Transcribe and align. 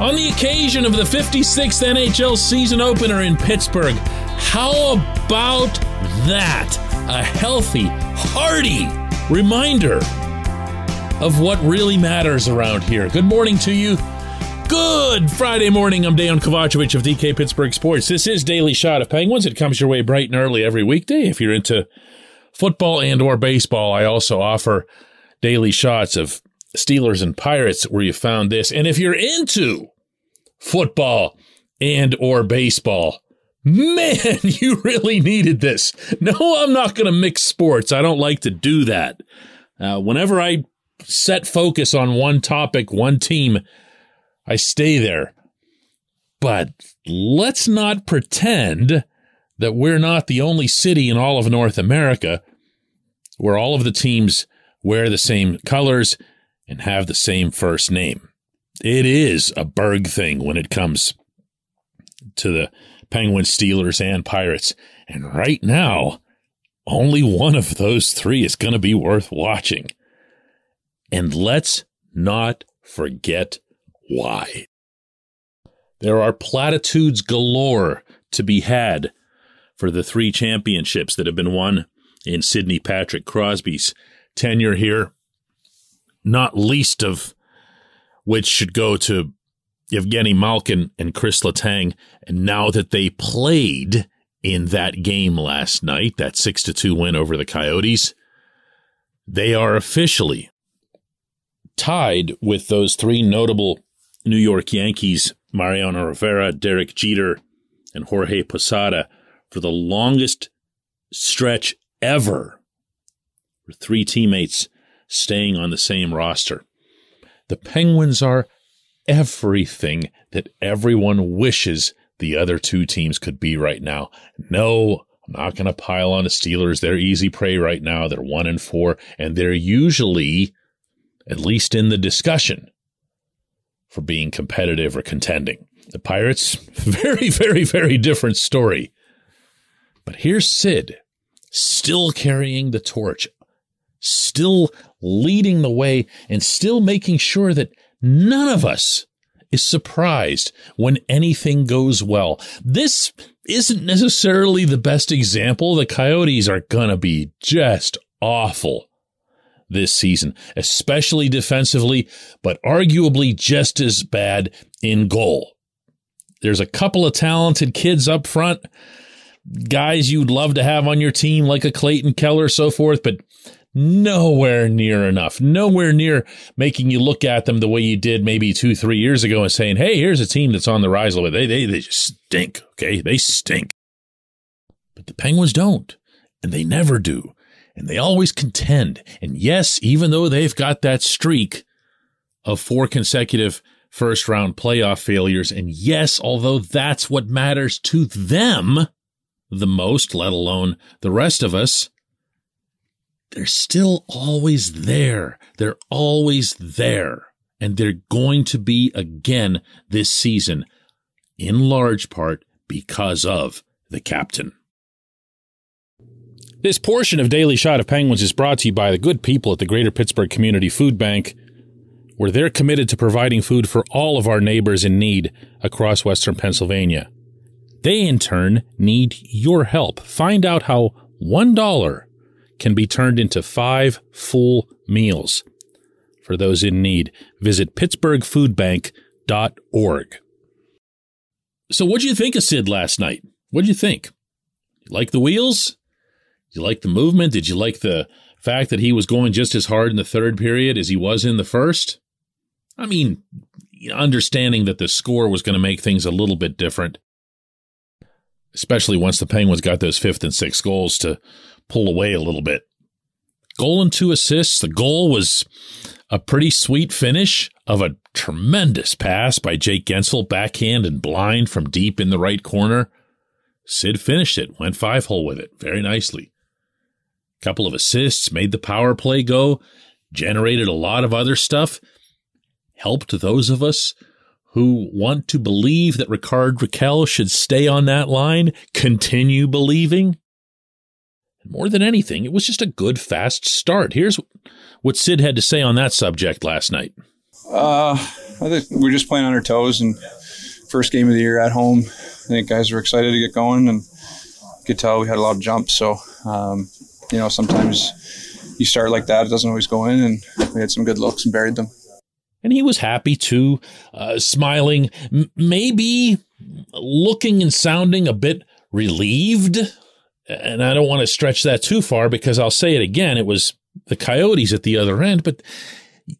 on 0.00 0.16
the 0.16 0.30
occasion 0.30 0.86
of 0.86 0.96
the 0.96 1.02
56th 1.02 1.86
NHL 1.86 2.36
season 2.36 2.80
opener 2.80 3.20
in 3.20 3.36
Pittsburgh. 3.36 3.94
How 3.94 4.92
about 4.92 5.74
that? 6.26 6.74
A 7.08 7.22
healthy, 7.22 7.84
hearty 7.86 8.88
reminder 9.28 9.98
of 11.22 11.38
what 11.38 11.62
really 11.62 11.98
matters 11.98 12.48
around 12.48 12.82
here. 12.82 13.10
Good 13.10 13.26
morning 13.26 13.58
to 13.58 13.72
you. 13.72 13.98
Good 14.68 15.30
Friday 15.30 15.68
morning. 15.68 16.06
I'm 16.06 16.16
Dejan 16.16 16.40
Kovacevic 16.40 16.94
of 16.94 17.02
DK 17.02 17.36
Pittsburgh 17.36 17.74
Sports. 17.74 18.08
This 18.08 18.26
is 18.26 18.42
Daily 18.42 18.72
Shot 18.72 19.02
of 19.02 19.10
Penguins. 19.10 19.44
It 19.44 19.56
comes 19.56 19.80
your 19.80 19.90
way 19.90 20.00
bright 20.00 20.30
and 20.30 20.36
early 20.36 20.64
every 20.64 20.82
weekday. 20.82 21.28
If 21.28 21.42
you're 21.42 21.52
into 21.52 21.86
football 22.52 23.02
and 23.02 23.20
or 23.20 23.36
baseball, 23.36 23.92
I 23.92 24.04
also 24.04 24.40
offer 24.40 24.86
daily 25.42 25.72
shots 25.72 26.16
of 26.16 26.40
Steelers 26.76 27.22
and 27.22 27.36
Pirates 27.36 27.84
where 27.84 28.02
you 28.02 28.12
found 28.12 28.50
this. 28.50 28.70
And 28.70 28.86
if 28.86 28.98
you're 28.98 29.14
into 29.14 29.88
football 30.58 31.38
and 31.80 32.14
or 32.20 32.42
baseball, 32.42 33.20
man, 33.64 34.38
you 34.42 34.80
really 34.82 35.20
needed 35.20 35.60
this. 35.60 35.92
No, 36.20 36.32
I'm 36.58 36.72
not 36.72 36.94
going 36.94 37.06
to 37.06 37.18
mix 37.18 37.42
sports. 37.42 37.92
I 37.92 38.02
don't 38.02 38.18
like 38.18 38.40
to 38.40 38.50
do 38.50 38.84
that. 38.84 39.20
Uh, 39.78 40.00
whenever 40.00 40.40
I 40.40 40.64
set 41.02 41.46
focus 41.46 41.94
on 41.94 42.14
one 42.14 42.40
topic, 42.40 42.92
one 42.92 43.18
team, 43.18 43.60
I 44.46 44.56
stay 44.56 44.98
there. 44.98 45.34
But 46.40 46.70
let's 47.06 47.68
not 47.68 48.06
pretend 48.06 49.04
that 49.58 49.74
we're 49.74 49.98
not 49.98 50.26
the 50.26 50.40
only 50.40 50.66
city 50.66 51.10
in 51.10 51.18
all 51.18 51.38
of 51.38 51.50
North 51.50 51.76
America 51.76 52.42
where 53.36 53.56
all 53.56 53.74
of 53.74 53.84
the 53.84 53.92
teams 53.92 54.46
wear 54.82 55.08
the 55.08 55.18
same 55.18 55.58
colors 55.64 56.16
and 56.70 56.82
have 56.82 57.06
the 57.06 57.14
same 57.14 57.50
first 57.50 57.90
name. 57.90 58.28
It 58.82 59.04
is 59.04 59.52
a 59.56 59.64
Burgh 59.64 60.06
thing 60.06 60.42
when 60.42 60.56
it 60.56 60.70
comes 60.70 61.12
to 62.36 62.52
the 62.52 62.70
Penguins, 63.10 63.50
Steelers, 63.50 64.00
and 64.00 64.24
Pirates. 64.24 64.74
And 65.08 65.34
right 65.34 65.62
now, 65.62 66.20
only 66.86 67.22
one 67.22 67.56
of 67.56 67.74
those 67.74 68.12
three 68.12 68.44
is 68.44 68.56
going 68.56 68.72
to 68.72 68.78
be 68.78 68.94
worth 68.94 69.30
watching. 69.32 69.88
And 71.10 71.34
let's 71.34 71.84
not 72.14 72.64
forget 72.82 73.58
why. 74.08 74.66
There 76.00 76.22
are 76.22 76.32
platitudes 76.32 77.20
galore 77.20 78.04
to 78.30 78.42
be 78.42 78.60
had 78.60 79.12
for 79.76 79.90
the 79.90 80.04
three 80.04 80.30
championships 80.30 81.16
that 81.16 81.26
have 81.26 81.34
been 81.34 81.52
won 81.52 81.86
in 82.24 82.42
Sidney 82.42 82.78
Patrick 82.78 83.24
Crosby's 83.24 83.92
tenure 84.36 84.76
here, 84.76 85.12
not 86.24 86.56
least 86.56 87.02
of 87.02 87.34
which 88.24 88.46
should 88.46 88.72
go 88.72 88.96
to 88.96 89.32
Evgeny 89.92 90.36
Malkin 90.36 90.90
and 90.98 91.14
Chris 91.14 91.40
Letang. 91.40 91.94
And 92.26 92.44
now 92.44 92.70
that 92.70 92.90
they 92.90 93.10
played 93.10 94.08
in 94.42 94.66
that 94.66 95.02
game 95.02 95.36
last 95.36 95.82
night, 95.82 96.16
that 96.16 96.36
6 96.36 96.62
to 96.64 96.74
2 96.74 96.94
win 96.94 97.16
over 97.16 97.36
the 97.36 97.44
Coyotes, 97.44 98.14
they 99.26 99.54
are 99.54 99.76
officially 99.76 100.50
tied 101.76 102.32
with 102.40 102.68
those 102.68 102.94
three 102.94 103.22
notable 103.22 103.80
New 104.24 104.36
York 104.36 104.72
Yankees, 104.72 105.32
Mariano 105.52 106.06
Rivera, 106.06 106.52
Derek 106.52 106.94
Jeter, 106.94 107.38
and 107.94 108.04
Jorge 108.04 108.42
Posada 108.42 109.08
for 109.50 109.60
the 109.60 109.70
longest 109.70 110.50
stretch 111.12 111.74
ever 112.00 112.60
for 113.64 113.72
three 113.72 114.04
teammates 114.04 114.68
staying 115.10 115.56
on 115.56 115.68
the 115.68 115.76
same 115.76 116.14
roster. 116.14 116.64
The 117.48 117.56
Penguins 117.56 118.22
are 118.22 118.46
everything 119.06 120.04
that 120.30 120.48
everyone 120.62 121.32
wishes 121.36 121.92
the 122.20 122.36
other 122.36 122.58
two 122.58 122.86
teams 122.86 123.18
could 123.18 123.40
be 123.40 123.56
right 123.56 123.82
now. 123.82 124.10
No, 124.48 125.04
I'm 125.26 125.32
not 125.32 125.56
going 125.56 125.66
to 125.66 125.72
pile 125.72 126.12
on 126.12 126.24
the 126.24 126.30
Steelers. 126.30 126.80
They're 126.80 126.96
easy 126.96 127.28
prey 127.28 127.56
right 127.56 127.82
now. 127.82 128.06
They're 128.06 128.22
one 128.22 128.46
and 128.46 128.62
four, 128.62 128.96
and 129.18 129.34
they're 129.34 129.52
usually, 129.52 130.54
at 131.28 131.40
least 131.40 131.74
in 131.74 131.88
the 131.88 131.98
discussion, 131.98 132.70
for 133.88 134.02
being 134.02 134.30
competitive 134.30 134.96
or 134.96 135.02
contending. 135.02 135.66
The 135.90 135.98
Pirates, 135.98 136.54
very, 136.74 137.30
very, 137.30 137.64
very 137.64 137.98
different 137.98 138.36
story. 138.36 138.92
But 140.04 140.16
here's 140.16 140.48
Sid, 140.48 140.98
still 141.50 142.12
carrying 142.12 142.70
the 142.70 142.80
torch, 142.80 143.26
still 143.98 144.70
leading 145.00 145.62
the 145.62 145.70
way, 145.70 146.06
and 146.28 146.42
still 146.42 146.80
making 146.80 147.18
sure 147.18 147.54
that 147.54 147.72
none 148.02 148.48
of 148.48 148.64
us 148.64 149.06
is 149.50 149.62
surprised 149.62 150.52
when 150.76 150.98
anything 151.08 151.66
goes 151.66 152.02
well. 152.02 152.40
This 152.64 153.12
isn't 153.46 153.84
necessarily 153.84 154.64
the 154.64 154.78
best 154.78 155.10
example. 155.10 155.74
The 155.74 155.86
Coyotes 155.86 156.48
are 156.48 156.60
gonna 156.68 156.96
be 156.96 157.32
just 157.42 157.98
awful 158.20 158.86
this 159.68 159.92
season, 159.92 160.34
especially 160.56 161.28
defensively, 161.28 162.08
but 162.42 162.60
arguably 162.62 163.34
just 163.34 163.80
as 163.80 164.02
bad 164.02 164.52
in 164.82 165.08
goal. 165.08 165.52
There's 166.42 166.60
a 166.60 166.66
couple 166.66 167.06
of 167.06 167.12
talented 167.12 167.74
kids 167.74 168.08
up 168.08 168.26
front, 168.26 168.64
guys 169.68 170.10
you'd 170.10 170.30
love 170.30 170.54
to 170.54 170.62
have 170.62 170.86
on 170.86 171.00
your 171.00 171.12
team, 171.12 171.44
like 171.44 171.64
a 171.64 171.72
Clayton 171.72 172.14
Keller, 172.14 172.48
so 172.48 172.70
forth, 172.70 173.02
but 173.02 173.16
nowhere 173.74 174.68
near 174.68 175.08
enough. 175.08 175.40
Nowhere 175.40 175.92
near 175.92 176.26
making 176.56 176.90
you 176.90 177.00
look 177.00 177.24
at 177.24 177.44
them 177.44 177.58
the 177.58 177.68
way 177.68 177.80
you 177.80 177.96
did 177.96 178.24
maybe 178.24 178.52
two, 178.52 178.74
three 178.74 178.98
years 178.98 179.24
ago 179.24 179.42
and 179.42 179.52
saying, 179.52 179.76
hey, 179.76 179.96
here's 179.96 180.20
a 180.20 180.26
team 180.26 180.52
that's 180.52 180.68
on 180.68 180.80
the 180.80 180.90
rise 180.90 181.14
a 181.14 181.20
little 181.20 181.30
bit. 181.30 181.48
They, 181.48 181.66
they, 181.66 181.72
they 181.72 181.80
just 181.80 182.00
stink. 182.00 182.62
Okay. 182.72 183.00
They 183.00 183.18
stink. 183.18 183.72
But 184.94 185.06
the 185.06 185.14
Penguins 185.14 185.52
don't, 185.52 185.96
and 186.42 186.52
they 186.52 186.64
never 186.64 186.98
do 186.98 187.34
and 187.80 187.88
they 187.88 187.98
always 187.98 188.30
contend. 188.30 189.02
And 189.22 189.36
yes, 189.36 189.80
even 189.82 190.10
though 190.10 190.28
they've 190.28 190.54
got 190.54 190.82
that 190.82 191.02
streak 191.02 191.64
of 192.44 192.60
four 192.60 192.86
consecutive 192.86 193.62
first 193.88 194.28
round 194.28 194.56
playoff 194.56 195.02
failures, 195.02 195.50
and 195.50 195.70
yes, 195.70 196.20
although 196.20 196.58
that's 196.58 197.08
what 197.08 197.28
matters 197.28 197.78
to 197.80 198.04
them 198.04 198.86
the 199.50 199.66
most, 199.66 200.14
let 200.14 200.32
alone 200.32 200.76
the 201.00 201.10
rest 201.10 201.42
of 201.42 201.54
us, 201.54 201.88
they're 203.32 203.46
still 203.46 204.04
always 204.08 204.84
there. 204.84 205.38
They're 205.58 205.76
always 205.88 206.54
there. 206.54 207.26
And 207.60 207.76
they're 207.76 208.00
going 208.10 208.44
to 208.44 208.58
be 208.58 208.90
again 208.94 209.60
this 209.88 210.08
season, 210.10 210.64
in 211.38 211.68
large 211.68 212.08
part 212.10 212.44
because 212.68 213.24
of 213.24 213.62
the 213.90 214.00
captain. 214.00 214.52
This 216.62 216.78
portion 216.78 217.20
of 217.20 217.28
Daily 217.28 217.56
Shot 217.56 217.80
of 217.80 217.86
Penguins 217.86 218.22
is 218.22 218.32
brought 218.32 218.58
to 218.58 218.68
you 218.68 218.72
by 218.72 218.90
the 218.90 218.98
good 218.98 219.22
people 219.22 219.52
at 219.52 219.58
the 219.58 219.66
Greater 219.66 219.90
Pittsburgh 219.90 220.28
Community 220.28 220.68
Food 220.68 220.98
Bank, 220.98 221.34
where 222.16 222.30
they're 222.30 222.50
committed 222.50 222.88
to 222.90 222.96
providing 222.96 223.40
food 223.40 223.68
for 223.68 223.82
all 223.90 224.18
of 224.18 224.28
our 224.28 224.40
neighbors 224.40 224.84
in 224.84 224.98
need 224.98 225.32
across 225.62 226.04
Western 226.04 226.34
Pennsylvania. 226.34 227.10
They, 227.82 228.06
in 228.06 228.18
turn, 228.18 228.62
need 228.76 229.16
your 229.22 229.64
help. 229.64 230.00
Find 230.00 230.44
out 230.44 230.64
how 230.64 230.90
$1 231.22 232.02
can 232.60 232.74
be 232.74 232.86
turned 232.86 233.18
into 233.18 233.42
five 233.42 233.98
full 234.12 234.68
meals. 234.86 235.42
For 236.22 236.36
those 236.36 236.62
in 236.62 236.80
need, 236.80 237.10
visit 237.40 237.74
pittsburghfoodbank.org. 237.74 240.16
So, 241.72 241.84
what'd 241.84 242.04
you 242.04 242.14
think 242.14 242.36
of 242.36 242.44
Sid 242.44 242.68
last 242.68 243.00
night? 243.00 243.24
What'd 243.50 243.68
you 243.68 243.74
think? 243.74 244.12
You 244.86 244.94
Like 244.94 245.10
the 245.10 245.20
wheels? 245.20 245.76
you 246.52 246.62
like 246.62 246.82
the 246.82 246.88
movement? 246.88 247.32
Did 247.32 247.48
you 247.48 247.56
like 247.56 247.80
the 247.80 248.08
fact 248.40 248.70
that 248.70 248.80
he 248.80 248.92
was 248.92 249.06
going 249.06 249.32
just 249.32 249.54
as 249.54 249.66
hard 249.66 249.90
in 249.90 249.96
the 249.96 250.04
third 250.04 250.36
period 250.36 250.76
as 250.76 250.88
he 250.88 250.96
was 250.96 251.24
in 251.24 251.36
the 251.36 251.44
first? 251.44 252.00
I 252.76 252.86
mean, 252.86 253.22
understanding 253.92 254.64
that 254.64 254.78
the 254.78 254.88
score 254.88 255.28
was 255.28 255.42
going 255.42 255.54
to 255.54 255.60
make 255.60 255.80
things 255.80 256.04
a 256.04 256.10
little 256.10 256.36
bit 256.36 256.56
different, 256.56 256.98
especially 258.54 258.96
once 258.96 259.18
the 259.18 259.26
Penguins 259.26 259.60
got 259.60 259.80
those 259.80 259.98
fifth 259.98 260.24
and 260.24 260.34
sixth 260.34 260.64
goals 260.64 260.98
to 260.98 261.20
pull 261.70 261.88
away 261.88 262.12
a 262.12 262.20
little 262.20 262.42
bit. 262.42 262.62
Goal 263.58 263.82
and 263.82 263.92
two 263.92 264.12
assists. 264.12 264.58
The 264.58 264.68
goal 264.68 265.10
was 265.10 265.44
a 266.10 266.18
pretty 266.18 266.50
sweet 266.50 266.92
finish 266.92 267.50
of 267.66 267.80
a 267.80 267.96
tremendous 268.14 268.94
pass 268.94 269.38
by 269.38 269.56
Jake 269.56 269.86
Guentzel, 269.86 270.28
backhand 270.28 270.84
and 270.84 271.00
blind 271.00 271.48
from 271.48 271.70
deep 271.70 272.00
in 272.00 272.10
the 272.10 272.18
right 272.18 272.42
corner. 272.42 272.90
Sid 273.66 274.00
finished 274.00 274.38
it, 274.38 274.58
went 274.58 274.76
five 274.76 275.06
hole 275.06 275.24
with 275.24 275.38
it 275.38 275.52
very 275.58 275.80
nicely 275.80 276.32
couple 277.40 277.66
of 277.66 277.74
assists, 277.74 278.32
made 278.32 278.52
the 278.52 278.58
power 278.58 278.94
play 278.94 279.22
go, 279.22 279.60
generated 280.12 280.68
a 280.68 280.72
lot 280.72 281.04
of 281.04 281.14
other 281.14 281.36
stuff, 281.36 281.80
helped 282.76 283.18
those 283.20 283.50
of 283.50 283.62
us 283.62 283.94
who 284.52 284.90
want 284.92 285.28
to 285.28 285.38
believe 285.38 285.96
that 285.96 286.08
Rickard 286.08 286.56
Rakell 286.56 287.06
should 287.06 287.30
stay 287.30 287.68
on 287.68 287.84
that 287.84 288.08
line 288.08 288.52
continue 288.74 289.46
believing. 289.46 290.16
More 291.44 291.68
than 291.68 291.82
anything, 291.82 292.24
it 292.24 292.32
was 292.32 292.46
just 292.46 292.62
a 292.62 292.66
good, 292.66 293.00
fast 293.00 293.46
start. 293.46 293.94
Here's 293.94 294.18
what 294.82 294.96
Sid 294.96 295.20
had 295.20 295.36
to 295.36 295.42
say 295.42 295.62
on 295.62 295.74
that 295.76 295.92
subject 295.92 296.44
last 296.44 296.70
night. 296.70 296.92
Uh, 297.50 297.92
I 297.94 298.48
think 298.48 298.66
we're 298.70 298.90
just 298.90 299.08
playing 299.08 299.26
on 299.26 299.32
our 299.34 299.40
toes 299.40 299.80
and 299.80 299.96
first 300.68 300.92
game 300.92 301.08
of 301.08 301.14
the 301.14 301.20
year 301.20 301.40
at 301.40 301.52
home. 301.52 301.80
I 301.80 302.28
think 302.28 302.48
guys 302.48 302.70
were 302.70 302.78
excited 302.78 303.10
to 303.10 303.18
get 303.18 303.34
going 303.34 303.68
and 303.68 303.82
could 304.66 304.78
tell 304.78 305.00
we 305.00 305.08
had 305.08 305.18
a 305.18 305.20
lot 305.20 305.34
of 305.34 305.40
jumps. 305.40 305.74
So, 305.74 305.96
um, 306.24 306.68
you 307.10 307.18
know, 307.18 307.28
sometimes 307.28 308.54
you 308.58 308.66
start 308.66 308.90
like 308.90 309.06
that, 309.06 309.26
it 309.26 309.30
doesn't 309.30 309.48
always 309.48 309.66
go 309.66 309.86
in, 309.86 310.00
and 310.00 310.24
we 310.54 310.60
had 310.60 310.70
some 310.70 310.84
good 310.84 310.98
looks 310.98 311.24
and 311.24 311.32
buried 311.32 311.56
them. 311.56 311.68
And 312.42 312.52
he 312.52 312.62
was 312.62 312.78
happy 312.78 313.16
too, 313.16 313.60
uh, 313.92 314.18
smiling, 314.18 314.90
m- 315.12 315.30
maybe 315.34 316.18
looking 316.72 317.42
and 317.42 317.52
sounding 317.52 318.06
a 318.06 318.12
bit 318.12 318.42
relieved. 318.70 319.58
And 320.30 320.62
I 320.62 320.74
don't 320.74 320.88
want 320.88 321.00
to 321.00 321.06
stretch 321.06 321.42
that 321.42 321.62
too 321.62 321.82
far 321.82 322.08
because 322.08 322.38
I'll 322.38 322.50
say 322.50 322.76
it 322.76 322.82
again. 322.82 323.18
It 323.18 323.26
was 323.26 323.54
the 323.86 323.96
Coyotes 323.96 324.52
at 324.52 324.62
the 324.62 324.76
other 324.76 325.02
end, 325.02 325.22
but 325.22 325.42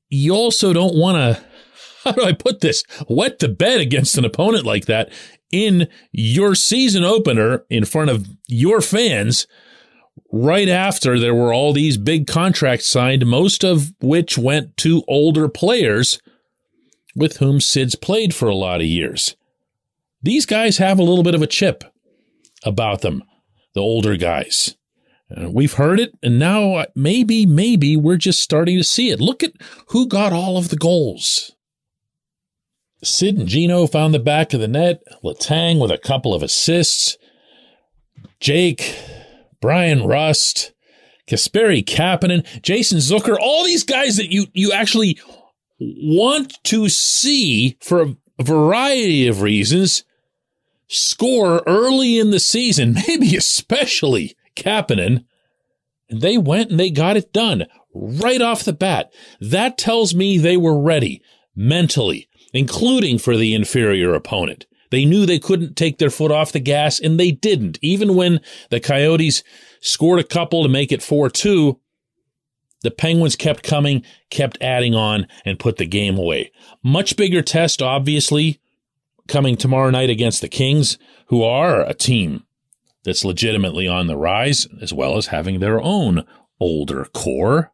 you 0.08 0.34
also 0.34 0.72
don't 0.72 0.96
want 0.96 1.16
to, 1.16 1.44
how 2.04 2.12
do 2.12 2.24
I 2.24 2.32
put 2.32 2.60
this, 2.60 2.84
wet 3.08 3.38
the 3.38 3.48
bed 3.48 3.80
against 3.80 4.18
an 4.18 4.24
opponent 4.24 4.64
like 4.64 4.86
that 4.86 5.12
in 5.50 5.88
your 6.12 6.54
season 6.54 7.04
opener 7.04 7.64
in 7.68 7.84
front 7.84 8.10
of 8.10 8.28
your 8.48 8.80
fans 8.80 9.46
right 10.32 10.68
after 10.68 11.18
there 11.18 11.34
were 11.34 11.52
all 11.52 11.72
these 11.72 11.96
big 11.96 12.26
contracts 12.26 12.86
signed, 12.86 13.26
most 13.26 13.64
of 13.64 13.92
which 14.00 14.38
went 14.38 14.76
to 14.78 15.02
older 15.08 15.48
players 15.48 16.20
with 17.16 17.38
whom 17.38 17.60
Sid's 17.60 17.94
played 17.94 18.34
for 18.34 18.48
a 18.48 18.54
lot 18.54 18.80
of 18.80 18.86
years. 18.86 19.36
These 20.22 20.46
guys 20.46 20.78
have 20.78 20.98
a 20.98 21.02
little 21.04 21.24
bit 21.24 21.34
of 21.34 21.42
a 21.42 21.46
chip 21.46 21.84
about 22.64 23.00
them, 23.00 23.24
the 23.74 23.80
older 23.80 24.16
guys. 24.16 24.76
Uh, 25.34 25.48
we've 25.48 25.74
heard 25.74 26.00
it, 26.00 26.12
and 26.22 26.38
now 26.38 26.74
uh, 26.74 26.86
maybe, 26.94 27.46
maybe 27.46 27.96
we're 27.96 28.16
just 28.16 28.40
starting 28.40 28.76
to 28.76 28.84
see 28.84 29.10
it. 29.10 29.20
Look 29.20 29.44
at 29.44 29.52
who 29.88 30.08
got 30.08 30.32
all 30.32 30.56
of 30.56 30.70
the 30.70 30.76
goals. 30.76 31.52
Sid 33.02 33.38
and 33.38 33.48
Gino 33.48 33.86
found 33.86 34.12
the 34.12 34.18
back 34.18 34.52
of 34.52 34.60
the 34.60 34.68
net. 34.68 35.02
Letang 35.24 35.80
with 35.80 35.90
a 35.90 35.98
couple 35.98 36.34
of 36.34 36.42
assists. 36.42 37.16
Jake, 38.40 38.98
Bryan 39.60 40.04
Rust, 40.04 40.72
Kasperi 41.28 41.84
Kapanen, 41.84 42.44
Jason 42.62 42.98
Zucker, 42.98 43.36
all 43.40 43.64
these 43.64 43.84
guys 43.84 44.16
that 44.16 44.32
you, 44.32 44.46
you 44.52 44.72
actually 44.72 45.18
want 45.78 46.58
to 46.64 46.88
see 46.88 47.78
for 47.80 48.02
a 48.38 48.42
variety 48.42 49.28
of 49.28 49.42
reasons 49.42 50.04
score 50.90 51.62
early 51.66 52.18
in 52.18 52.30
the 52.30 52.40
season, 52.40 52.94
maybe 53.08 53.36
especially 53.36 54.36
Kapanen. 54.54 55.24
And 56.10 56.20
they 56.20 56.36
went 56.36 56.70
and 56.70 56.78
they 56.78 56.90
got 56.90 57.16
it 57.16 57.32
done 57.32 57.66
right 57.94 58.42
off 58.42 58.64
the 58.64 58.72
bat. 58.72 59.12
That 59.40 59.78
tells 59.78 60.14
me 60.14 60.36
they 60.36 60.56
were 60.56 60.78
ready 60.78 61.22
mentally, 61.54 62.28
including 62.52 63.18
for 63.18 63.36
the 63.36 63.54
inferior 63.54 64.14
opponent. 64.14 64.66
They 64.90 65.04
knew 65.04 65.24
they 65.24 65.38
couldn't 65.38 65.76
take 65.76 65.98
their 65.98 66.10
foot 66.10 66.32
off 66.32 66.50
the 66.50 66.58
gas 66.58 66.98
and 66.98 67.18
they 67.18 67.30
didn't. 67.30 67.78
Even 67.80 68.16
when 68.16 68.40
the 68.70 68.80
Coyotes 68.80 69.44
scored 69.80 70.18
a 70.18 70.24
couple 70.24 70.64
to 70.64 70.68
make 70.68 70.90
it 70.90 71.00
4-2, 71.00 71.78
the 72.82 72.90
Penguins 72.90 73.36
kept 73.36 73.62
coming, 73.62 74.04
kept 74.30 74.58
adding 74.60 74.94
on 74.94 75.28
and 75.44 75.60
put 75.60 75.76
the 75.76 75.86
game 75.86 76.18
away. 76.18 76.50
Much 76.82 77.16
bigger 77.16 77.42
test, 77.42 77.82
obviously, 77.82 78.60
coming 79.30 79.56
tomorrow 79.56 79.90
night 79.90 80.10
against 80.10 80.42
the 80.42 80.48
Kings, 80.48 80.98
who 81.28 81.42
are 81.42 81.80
a 81.80 81.94
team 81.94 82.44
that's 83.04 83.24
legitimately 83.24 83.88
on 83.88 84.06
the 84.06 84.16
rise, 84.16 84.66
as 84.82 84.92
well 84.92 85.16
as 85.16 85.26
having 85.26 85.60
their 85.60 85.80
own 85.80 86.26
older 86.60 87.06
core. 87.14 87.72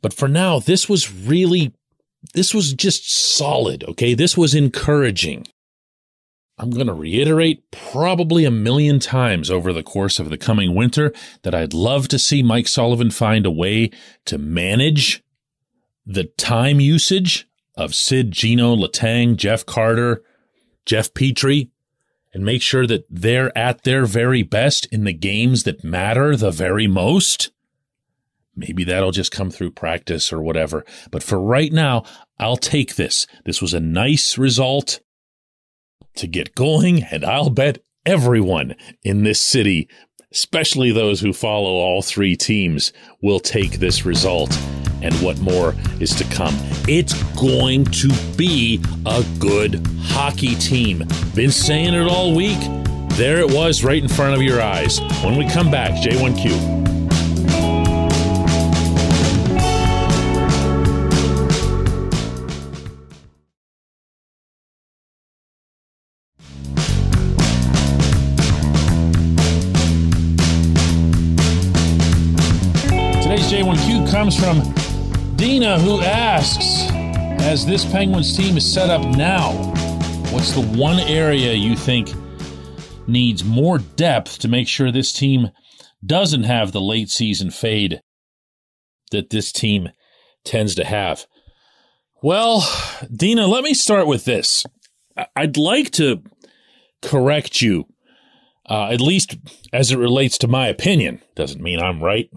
But 0.00 0.14
for 0.14 0.28
now, 0.28 0.58
this 0.58 0.88
was 0.88 1.12
really 1.12 1.74
this 2.32 2.54
was 2.54 2.72
just 2.72 3.12
solid. 3.12 3.84
Okay. 3.84 4.14
This 4.14 4.36
was 4.36 4.54
encouraging. 4.54 5.46
I'm 6.56 6.70
going 6.70 6.86
to 6.86 6.94
reiterate 6.94 7.70
probably 7.70 8.44
a 8.44 8.50
million 8.50 9.00
times 9.00 9.50
over 9.50 9.72
the 9.72 9.82
course 9.82 10.20
of 10.20 10.30
the 10.30 10.38
coming 10.38 10.74
winter 10.74 11.12
that 11.42 11.54
I'd 11.54 11.74
love 11.74 12.06
to 12.08 12.18
see 12.18 12.42
Mike 12.42 12.68
Sullivan 12.68 13.10
find 13.10 13.44
a 13.44 13.50
way 13.50 13.90
to 14.26 14.38
manage 14.38 15.22
the 16.06 16.24
time 16.24 16.80
usage 16.80 17.48
of 17.76 17.94
Sid, 17.94 18.30
Gino, 18.30 18.74
Letang, 18.74 19.36
Jeff 19.36 19.66
Carter, 19.66 20.22
Jeff 20.86 21.12
Petry, 21.12 21.70
and 22.32 22.44
make 22.44 22.62
sure 22.62 22.86
that 22.86 23.06
they're 23.08 23.56
at 23.56 23.84
their 23.84 24.06
very 24.06 24.42
best 24.42 24.86
in 24.86 25.04
the 25.04 25.12
games 25.12 25.62
that 25.62 25.84
matter 25.84 26.36
the 26.36 26.50
very 26.50 26.86
most. 26.86 27.50
Maybe 28.56 28.84
that'll 28.84 29.12
just 29.12 29.32
come 29.32 29.50
through 29.50 29.72
practice 29.72 30.32
or 30.32 30.40
whatever. 30.40 30.84
But 31.10 31.22
for 31.22 31.40
right 31.40 31.72
now, 31.72 32.04
I'll 32.38 32.56
take 32.56 32.96
this. 32.96 33.26
This 33.44 33.60
was 33.60 33.74
a 33.74 33.80
nice 33.80 34.38
result 34.38 35.00
to 36.16 36.26
get 36.26 36.54
going, 36.54 37.02
and 37.02 37.24
I'll 37.24 37.50
bet 37.50 37.78
everyone 38.06 38.76
in 39.02 39.24
this 39.24 39.40
city, 39.40 39.88
especially 40.32 40.92
those 40.92 41.20
who 41.20 41.32
follow 41.32 41.70
all 41.70 42.02
three 42.02 42.36
teams, 42.36 42.92
will 43.22 43.40
take 43.40 43.72
this 43.72 44.04
result. 44.04 44.56
And 45.04 45.14
what 45.20 45.38
more 45.38 45.74
is 46.00 46.14
to 46.16 46.24
come? 46.24 46.54
It's 46.88 47.12
going 47.34 47.84
to 47.84 48.08
be 48.36 48.80
a 49.04 49.22
good 49.38 49.86
hockey 50.00 50.54
team. 50.54 51.04
Been 51.34 51.52
saying 51.52 51.92
it 51.92 52.08
all 52.08 52.34
week. 52.34 52.58
There 53.10 53.38
it 53.38 53.52
was 53.52 53.84
right 53.84 54.02
in 54.02 54.08
front 54.08 54.34
of 54.34 54.42
your 54.42 54.62
eyes. 54.62 55.00
When 55.22 55.36
we 55.36 55.46
come 55.46 55.70
back, 55.70 55.92
J1Q. 56.02 56.84
J1Q 73.54 74.10
comes 74.10 74.36
from 74.36 74.62
Dina, 75.36 75.80
who 75.80 76.00
asks 76.00 76.88
As 77.42 77.66
this 77.66 77.84
Penguins 77.84 78.36
team 78.36 78.56
is 78.56 78.72
set 78.72 78.88
up 78.88 79.02
now, 79.16 79.52
what's 80.30 80.52
the 80.52 80.64
one 80.76 81.00
area 81.00 81.54
you 81.54 81.76
think 81.76 82.12
needs 83.08 83.42
more 83.42 83.78
depth 83.78 84.38
to 84.40 84.48
make 84.48 84.68
sure 84.68 84.92
this 84.92 85.12
team 85.12 85.50
doesn't 86.04 86.44
have 86.44 86.70
the 86.70 86.80
late 86.80 87.08
season 87.08 87.50
fade 87.50 88.00
that 89.10 89.30
this 89.30 89.50
team 89.50 89.88
tends 90.44 90.76
to 90.76 90.84
have? 90.84 91.26
Well, 92.22 92.64
Dina, 93.12 93.46
let 93.46 93.64
me 93.64 93.74
start 93.74 94.06
with 94.06 94.24
this. 94.24 94.64
I'd 95.34 95.56
like 95.56 95.90
to 95.92 96.22
correct 97.02 97.60
you, 97.60 97.86
uh, 98.68 98.90
at 98.90 99.00
least 99.00 99.36
as 99.72 99.90
it 99.90 99.98
relates 99.98 100.38
to 100.38 100.48
my 100.48 100.68
opinion. 100.68 101.22
Doesn't 101.34 101.62
mean 101.62 101.80
I'm 101.80 102.02
right. 102.02 102.30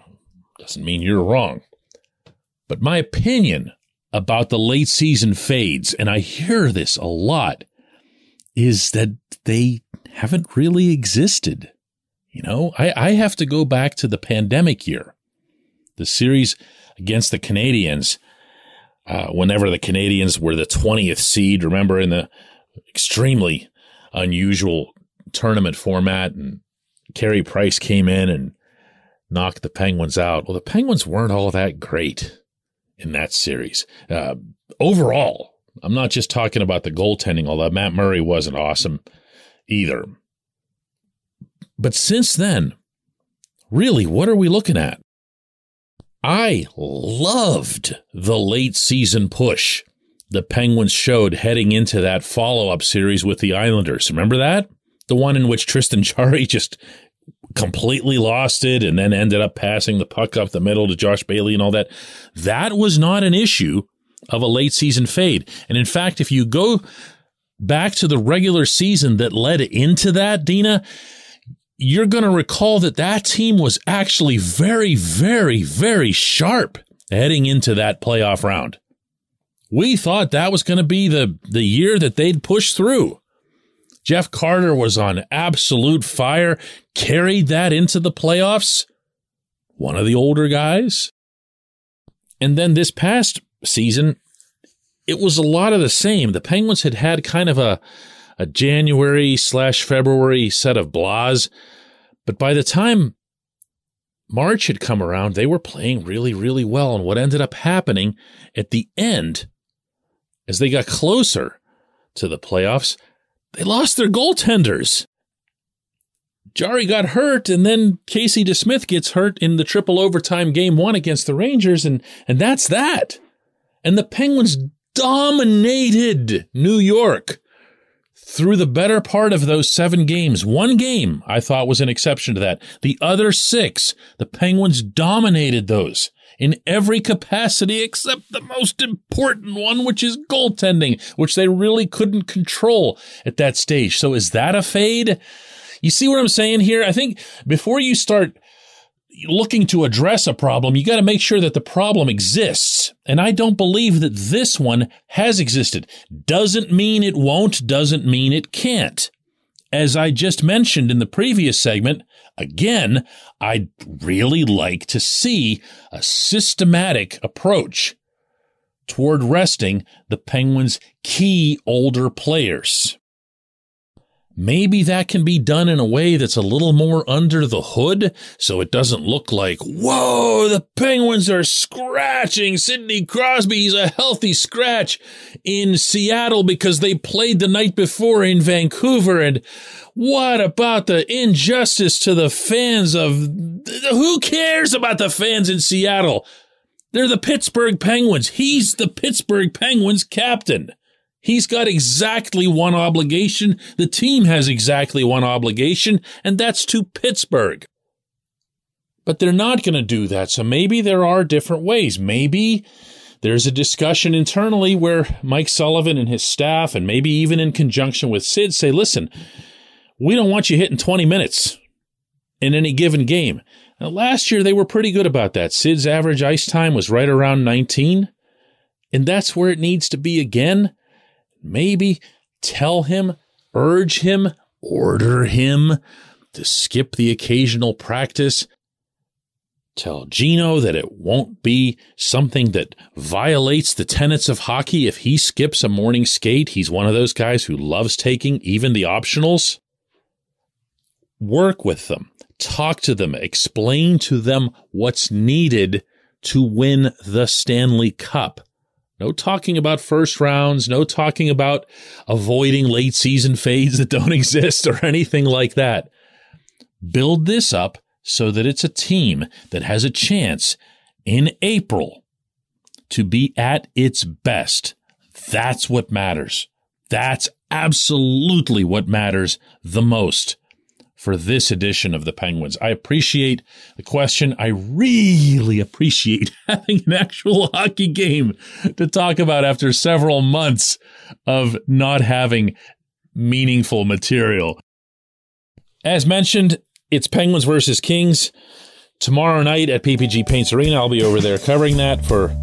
Doesn't 0.59 0.83
mean 0.83 1.01
you're 1.01 1.23
wrong. 1.23 1.61
But 2.67 2.81
my 2.81 2.97
opinion 2.97 3.71
about 4.13 4.49
the 4.49 4.59
late 4.59 4.87
season 4.87 5.33
fades, 5.33 5.93
and 5.93 6.09
I 6.09 6.19
hear 6.19 6.71
this 6.71 6.97
a 6.97 7.05
lot, 7.05 7.63
is 8.55 8.91
that 8.91 9.15
they 9.45 9.81
haven't 10.11 10.55
really 10.55 10.91
existed. 10.91 11.71
You 12.31 12.41
know, 12.43 12.73
I, 12.77 12.93
I 12.95 13.11
have 13.11 13.35
to 13.37 13.45
go 13.45 13.65
back 13.65 13.95
to 13.95 14.07
the 14.07 14.17
pandemic 14.17 14.87
year, 14.87 15.15
the 15.95 16.05
series 16.05 16.55
against 16.97 17.31
the 17.31 17.39
Canadiens. 17.39 18.17
uh, 19.07 19.27
whenever 19.27 19.69
the 19.69 19.79
Canadiens 19.79 20.39
were 20.39 20.55
the 20.55 20.65
20th 20.65 21.19
seed, 21.19 21.63
remember 21.63 21.99
in 21.99 22.09
the 22.09 22.29
extremely 22.89 23.69
unusual 24.13 24.93
tournament 25.31 25.75
format 25.75 26.33
and 26.33 26.59
Carey 27.13 27.41
Price 27.41 27.79
came 27.79 28.09
in 28.09 28.29
and 28.29 28.53
knocked 29.29 29.61
the 29.61 29.69
Penguins 29.69 30.17
out. 30.17 30.47
Well, 30.47 30.55
the 30.55 30.61
Penguins 30.61 31.07
weren't 31.07 31.31
all 31.31 31.51
that 31.51 31.79
great 31.79 32.37
in 32.97 33.11
that 33.11 33.33
series. 33.33 33.85
Uh, 34.09 34.35
overall, 34.79 35.53
I'm 35.83 35.93
not 35.93 36.09
just 36.09 36.29
talking 36.29 36.61
about 36.61 36.83
the 36.83 36.91
goaltending, 36.91 37.47
although 37.47 37.69
Matt 37.69 37.93
Murray 37.93 38.21
wasn't 38.21 38.57
awesome 38.57 39.01
either. 39.67 40.05
But 41.77 41.93
since 41.93 42.35
then, 42.35 42.73
really, 43.69 44.05
what 44.05 44.29
are 44.29 44.35
we 44.35 44.49
looking 44.49 44.77
at? 44.77 44.99
I 46.23 46.65
loved 46.75 47.95
the 48.13 48.39
late 48.39 48.75
season 48.75 49.29
push 49.29 49.83
the 50.29 50.41
Penguins 50.41 50.91
showed 50.91 51.35
heading 51.35 51.71
into 51.71 52.01
that 52.01 52.23
follow 52.23 52.69
up 52.69 52.83
series 52.83 53.23
with 53.23 53.39
the 53.39 53.53
Islanders. 53.53 54.09
Remember 54.09 54.37
that? 54.37 54.69
The 55.07 55.15
one 55.15 55.37
in 55.37 55.47
which 55.47 55.65
Tristan 55.65 56.03
Jarry 56.03 56.45
just 56.47 56.77
completely 57.57 58.17
lost 58.17 58.63
it 58.63 58.83
and 58.83 58.97
then 58.97 59.13
ended 59.13 59.41
up 59.41 59.55
passing 59.55 59.97
the 59.97 60.05
puck 60.05 60.37
up 60.37 60.51
the 60.51 60.59
middle 60.59 60.87
to 60.87 60.95
Josh 60.95 61.23
Bailey 61.23 61.53
and 61.53 61.61
all 61.61 61.71
that. 61.71 61.89
That 62.35 62.73
was 62.73 62.97
not 62.97 63.23
an 63.23 63.33
issue 63.33 63.83
of 64.29 64.41
a 64.41 64.47
late 64.47 64.73
season 64.73 65.05
fade. 65.05 65.49
And 65.69 65.77
in 65.77 65.85
fact, 65.85 66.21
if 66.21 66.31
you 66.31 66.45
go 66.45 66.81
back 67.59 67.93
to 67.95 68.07
the 68.07 68.17
regular 68.17 68.65
season 68.65 69.17
that 69.17 69.33
led 69.33 69.61
into 69.61 70.11
that, 70.13 70.45
Dina, 70.45 70.83
you're 71.77 72.07
going 72.07 72.23
to 72.23 72.29
recall 72.29 72.79
that 72.79 72.95
that 72.97 73.25
team 73.25 73.57
was 73.57 73.79
actually 73.85 74.37
very, 74.37 74.95
very, 74.95 75.63
very 75.63 76.11
sharp 76.11 76.77
heading 77.11 77.45
into 77.45 77.75
that 77.75 78.01
playoff 78.01 78.43
round. 78.43 78.79
We 79.71 79.95
thought 79.95 80.31
that 80.31 80.51
was 80.51 80.63
going 80.63 80.77
to 80.77 80.83
be 80.83 81.07
the, 81.07 81.37
the 81.43 81.63
year 81.63 81.99
that 81.99 82.15
they'd 82.15 82.43
push 82.43 82.73
through. 82.73 83.19
Jeff 84.07 84.31
Carter 84.31 84.73
was 84.73 84.97
on 84.97 85.25
absolute 85.31 86.05
fire, 86.05 86.57
carried 86.95 87.47
that 87.47 87.73
into 87.73 87.99
the 87.99 88.11
playoffs. 88.11 88.85
One 89.75 89.97
of 89.97 90.05
the 90.05 90.15
older 90.15 90.47
guys. 90.47 91.11
And 92.39 92.57
then 92.57 92.73
this 92.73 92.89
past 92.89 93.41
season, 93.65 94.15
it 95.07 95.19
was 95.19 95.37
a 95.37 95.43
lot 95.43 95.73
of 95.73 95.81
the 95.81 95.89
same. 95.89 96.31
The 96.31 96.39
Penguins 96.39 96.83
had 96.83 96.93
had 96.93 97.25
kind 97.25 97.49
of 97.49 97.57
a, 97.57 97.81
a 98.39 98.45
January 98.45 99.35
slash 99.35 99.83
February 99.83 100.49
set 100.49 100.77
of 100.77 100.87
blahs. 100.87 101.49
But 102.25 102.39
by 102.39 102.53
the 102.53 102.63
time 102.63 103.13
March 104.31 104.67
had 104.67 104.79
come 104.79 105.03
around, 105.03 105.35
they 105.35 105.45
were 105.45 105.59
playing 105.59 106.05
really, 106.05 106.33
really 106.33 106.63
well. 106.63 106.95
And 106.95 107.03
what 107.03 107.17
ended 107.17 107.41
up 107.41 107.55
happening 107.55 108.15
at 108.55 108.71
the 108.71 108.87
end, 108.95 109.49
as 110.47 110.59
they 110.59 110.69
got 110.69 110.87
closer 110.87 111.59
to 112.15 112.29
the 112.29 112.39
playoffs, 112.39 112.95
they 113.53 113.63
lost 113.63 113.97
their 113.97 114.09
goaltenders. 114.09 115.05
Jarry 116.53 116.85
got 116.85 117.09
hurt, 117.09 117.49
and 117.49 117.65
then 117.65 117.99
Casey 118.07 118.43
DeSmith 118.43 118.87
gets 118.87 119.11
hurt 119.11 119.37
in 119.39 119.57
the 119.57 119.63
triple 119.63 119.99
overtime 119.99 120.51
game 120.51 120.75
one 120.75 120.95
against 120.95 121.27
the 121.27 121.35
Rangers, 121.35 121.85
and, 121.85 122.01
and 122.27 122.39
that's 122.39 122.67
that. 122.67 123.19
And 123.83 123.97
the 123.97 124.03
Penguins 124.03 124.57
dominated 124.95 126.49
New 126.55 126.77
York 126.77 127.39
through 128.15 128.55
the 128.55 128.67
better 128.67 128.99
part 128.99 129.33
of 129.33 129.45
those 129.45 129.69
seven 129.69 130.05
games. 130.05 130.45
One 130.45 130.77
game 130.77 131.23
I 131.27 131.39
thought 131.39 131.67
was 131.67 131.79
an 131.79 131.89
exception 131.89 132.33
to 132.35 132.41
that. 132.41 132.61
The 132.81 132.97
other 133.01 133.31
six, 133.31 133.93
the 134.17 134.25
Penguins 134.25 134.81
dominated 134.81 135.67
those 135.67 136.11
in 136.37 136.55
every 136.65 136.99
capacity 136.99 137.81
except 137.81 138.31
the 138.31 138.41
most 138.41 138.81
important 138.81 139.55
one, 139.55 139.85
which 139.85 140.03
is 140.03 140.17
goaltending, 140.29 141.01
which 141.15 141.35
they 141.35 141.47
really 141.47 141.87
couldn't 141.87 142.27
control 142.27 142.99
at 143.25 143.37
that 143.37 143.57
stage. 143.57 143.97
So 143.97 144.13
is 144.13 144.31
that 144.31 144.55
a 144.55 144.61
fade? 144.61 145.19
You 145.81 145.89
see 145.89 146.07
what 146.07 146.19
I'm 146.19 146.27
saying 146.27 146.61
here? 146.61 146.83
I 146.83 146.91
think 146.91 147.19
before 147.45 147.79
you 147.79 147.95
start 147.95 148.37
looking 149.25 149.65
to 149.67 149.83
address 149.83 150.27
a 150.27 150.33
problem, 150.33 150.75
you 150.75 150.85
got 150.85 150.97
to 150.97 151.01
make 151.01 151.21
sure 151.21 151.41
that 151.41 151.53
the 151.53 151.61
problem 151.61 152.09
exists. 152.09 152.93
And 153.05 153.19
I 153.19 153.31
don't 153.31 153.57
believe 153.57 153.99
that 154.01 154.15
this 154.15 154.59
one 154.59 154.89
has 155.07 155.39
existed. 155.39 155.89
Doesn't 156.25 156.71
mean 156.71 157.03
it 157.03 157.15
won't, 157.15 157.65
doesn't 157.65 158.05
mean 158.05 158.33
it 158.33 158.51
can't. 158.51 159.09
As 159.71 159.95
I 159.97 160.11
just 160.11 160.43
mentioned 160.43 160.89
in 160.91 160.99
the 160.99 161.05
previous 161.05 161.59
segment, 161.59 162.03
again, 162.37 163.05
I'd 163.41 163.69
really 163.85 164.45
like 164.45 164.85
to 164.87 164.99
see 164.99 165.61
a 165.91 166.01
systematic 166.01 167.19
approach 167.21 167.95
toward 168.87 169.23
resting 169.23 169.85
the 170.09 170.17
Penguins' 170.17 170.79
key 171.03 171.59
older 171.65 172.09
players. 172.09 172.97
Maybe 174.39 174.83
that 174.83 175.07
can 175.07 175.23
be 175.23 175.39
done 175.39 175.67
in 175.67 175.79
a 175.79 175.85
way 175.85 176.15
that's 176.15 176.35
a 176.35 176.43
little 176.43 176.71
more 176.71 177.03
under 177.09 177.47
the 177.47 177.61
hood 177.61 178.15
so 178.37 178.61
it 178.61 178.69
doesn't 178.69 179.01
look 179.01 179.31
like, 179.31 179.57
whoa, 179.61 180.47
the 180.47 180.61
Penguins 180.75 181.27
are 181.27 181.43
scratching 181.43 182.57
Sidney 182.57 183.03
Crosby. 183.03 183.55
He's 183.55 183.73
a 183.73 183.87
healthy 183.87 184.33
scratch 184.33 184.99
in 185.43 185.75
Seattle 185.79 186.43
because 186.43 186.81
they 186.81 186.93
played 186.93 187.39
the 187.39 187.47
night 187.47 187.75
before 187.75 188.23
in 188.23 188.39
Vancouver. 188.39 189.19
And 189.21 189.41
what 189.95 190.39
about 190.39 190.85
the 190.85 191.11
injustice 191.11 191.97
to 192.01 192.13
the 192.13 192.29
fans 192.29 192.93
of, 192.93 193.13
who 193.89 194.19
cares 194.19 194.75
about 194.75 194.99
the 194.99 195.09
fans 195.09 195.49
in 195.49 195.59
Seattle? 195.59 196.27
They're 196.91 197.07
the 197.07 197.17
Pittsburgh 197.17 197.79
Penguins. 197.79 198.27
He's 198.27 198.75
the 198.75 198.87
Pittsburgh 198.87 199.51
Penguins 199.51 200.03
captain. 200.03 200.73
He's 201.27 201.45
got 201.45 201.67
exactly 201.67 202.47
one 202.47 202.73
obligation. 202.73 203.59
The 203.75 203.85
team 203.85 204.23
has 204.23 204.47
exactly 204.47 205.03
one 205.03 205.25
obligation, 205.25 205.99
and 206.23 206.37
that's 206.37 206.65
to 206.67 206.85
Pittsburgh. 206.85 207.65
But 209.03 209.19
they're 209.19 209.33
not 209.33 209.61
going 209.61 209.73
to 209.73 209.81
do 209.81 210.07
that. 210.07 210.31
So 210.31 210.41
maybe 210.41 210.79
there 210.79 211.03
are 211.03 211.25
different 211.25 211.63
ways. 211.63 211.99
Maybe 211.99 212.65
there's 213.23 213.45
a 213.45 213.51
discussion 213.51 214.15
internally 214.15 214.73
where 214.73 215.05
Mike 215.21 215.49
Sullivan 215.49 215.97
and 215.97 216.07
his 216.07 216.23
staff, 216.23 216.75
and 216.75 216.87
maybe 216.87 217.09
even 217.09 217.41
in 217.41 217.51
conjunction 217.51 218.07
with 218.07 218.23
Sid, 218.23 218.55
say, 218.55 218.71
listen, 218.71 219.09
we 219.99 220.15
don't 220.15 220.29
want 220.29 220.49
you 220.49 220.55
hitting 220.55 220.77
20 220.77 221.05
minutes 221.05 221.57
in 222.39 222.53
any 222.53 222.71
given 222.71 223.05
game. 223.05 223.41
Now, 223.81 223.89
last 223.89 224.31
year, 224.31 224.43
they 224.43 224.53
were 224.53 224.63
pretty 224.63 224.93
good 224.93 225.05
about 225.05 225.33
that. 225.33 225.51
Sid's 225.51 225.85
average 225.85 226.23
ice 226.23 226.45
time 226.45 226.73
was 226.73 226.89
right 226.89 227.09
around 227.09 227.43
19, 227.43 228.07
and 228.93 229.05
that's 229.05 229.35
where 229.35 229.49
it 229.49 229.59
needs 229.59 229.89
to 229.89 229.97
be 229.97 230.21
again. 230.21 230.73
Maybe 231.51 231.99
tell 232.41 232.83
him, 232.83 233.15
urge 233.53 233.99
him, 233.99 234.31
order 234.61 235.25
him 235.25 235.77
to 236.33 236.45
skip 236.45 236.95
the 236.95 237.11
occasional 237.11 237.73
practice. 237.73 238.47
Tell 239.75 240.05
Gino 240.05 240.59
that 240.59 240.75
it 240.75 240.91
won't 240.91 241.43
be 241.43 241.77
something 241.95 242.51
that 242.51 242.75
violates 242.95 243.73
the 243.73 243.85
tenets 243.85 244.27
of 244.27 244.39
hockey 244.39 244.87
if 244.87 244.97
he 244.97 245.17
skips 245.17 245.63
a 245.63 245.69
morning 245.69 246.05
skate. 246.05 246.49
He's 246.49 246.71
one 246.71 246.87
of 246.87 246.93
those 246.93 247.13
guys 247.13 247.45
who 247.45 247.55
loves 247.55 247.95
taking 247.95 248.41
even 248.41 248.73
the 248.73 248.83
optionals. 248.83 249.59
Work 251.19 251.63
with 251.63 251.87
them, 251.87 252.11
talk 252.39 252.81
to 252.81 252.95
them, 252.95 253.13
explain 253.13 253.99
to 253.99 254.19
them 254.19 254.49
what's 254.71 255.11
needed 255.11 255.83
to 256.23 256.41
win 256.41 256.91
the 257.05 257.27
Stanley 257.27 257.91
Cup. 257.91 258.46
No 258.99 259.11
talking 259.11 259.57
about 259.57 259.79
first 259.79 260.19
rounds, 260.19 260.67
no 260.67 260.83
talking 260.83 261.29
about 261.29 261.65
avoiding 262.07 262.67
late 262.67 262.95
season 262.95 263.35
fades 263.35 263.77
that 263.77 263.89
don't 263.89 264.11
exist 264.13 264.65
or 264.65 264.83
anything 264.83 265.25
like 265.25 265.53
that. 265.53 265.89
Build 266.85 267.25
this 267.25 267.53
up 267.53 267.77
so 268.03 268.31
that 268.31 268.45
it's 268.45 268.63
a 268.63 268.69
team 268.69 269.25
that 269.51 269.63
has 269.63 269.83
a 269.83 269.89
chance 269.89 270.57
in 271.05 271.31
April 271.41 272.03
to 272.89 273.03
be 273.03 273.33
at 273.37 273.67
its 273.75 274.03
best. 274.03 274.75
That's 275.29 275.69
what 275.69 275.91
matters. 275.91 276.47
That's 276.89 277.27
absolutely 277.51 278.63
what 278.63 278.87
matters 278.87 279.39
the 279.63 279.81
most 279.81 280.36
for 281.07 281.15
this 281.15 281.51
edition 281.51 281.93
of 281.93 282.03
the 282.03 282.11
Penguins. 282.11 282.57
I 282.61 282.67
appreciate 282.67 283.41
the 283.77 283.83
question. 283.83 284.35
I 284.37 284.47
really 284.47 285.61
appreciate 285.61 286.35
having 286.49 286.83
an 286.85 286.91
actual 286.91 287.49
hockey 287.53 287.87
game 287.87 288.33
to 288.75 288.87
talk 288.87 289.17
about 289.17 289.45
after 289.45 289.71
several 289.71 290.19
months 290.19 290.77
of 291.25 291.55
not 291.65 292.01
having 292.01 292.57
meaningful 293.15 293.85
material. 293.85 294.59
As 295.85 296.05
mentioned, 296.05 296.57
it's 296.91 297.07
Penguins 297.07 297.45
versus 297.45 297.79
Kings 297.79 298.33
tomorrow 298.99 299.43
night 299.43 299.69
at 299.69 299.83
PPG 299.83 300.27
Paints 300.27 300.51
Arena. 300.51 300.75
I'll 300.75 300.89
be 300.89 301.03
over 301.03 301.21
there 301.21 301.37
covering 301.37 301.77
that 301.77 302.05
for 302.05 302.35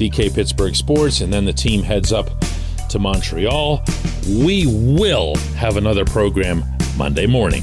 DK 0.00 0.34
Pittsburgh 0.34 0.74
Sports, 0.74 1.20
and 1.20 1.32
then 1.32 1.44
the 1.44 1.52
team 1.52 1.84
heads 1.84 2.12
up 2.12 2.28
to 2.88 2.98
Montreal. 2.98 3.84
We 4.26 4.66
will 4.66 5.36
have 5.54 5.76
another 5.76 6.04
program 6.04 6.64
Monday 6.96 7.28
morning. 7.28 7.62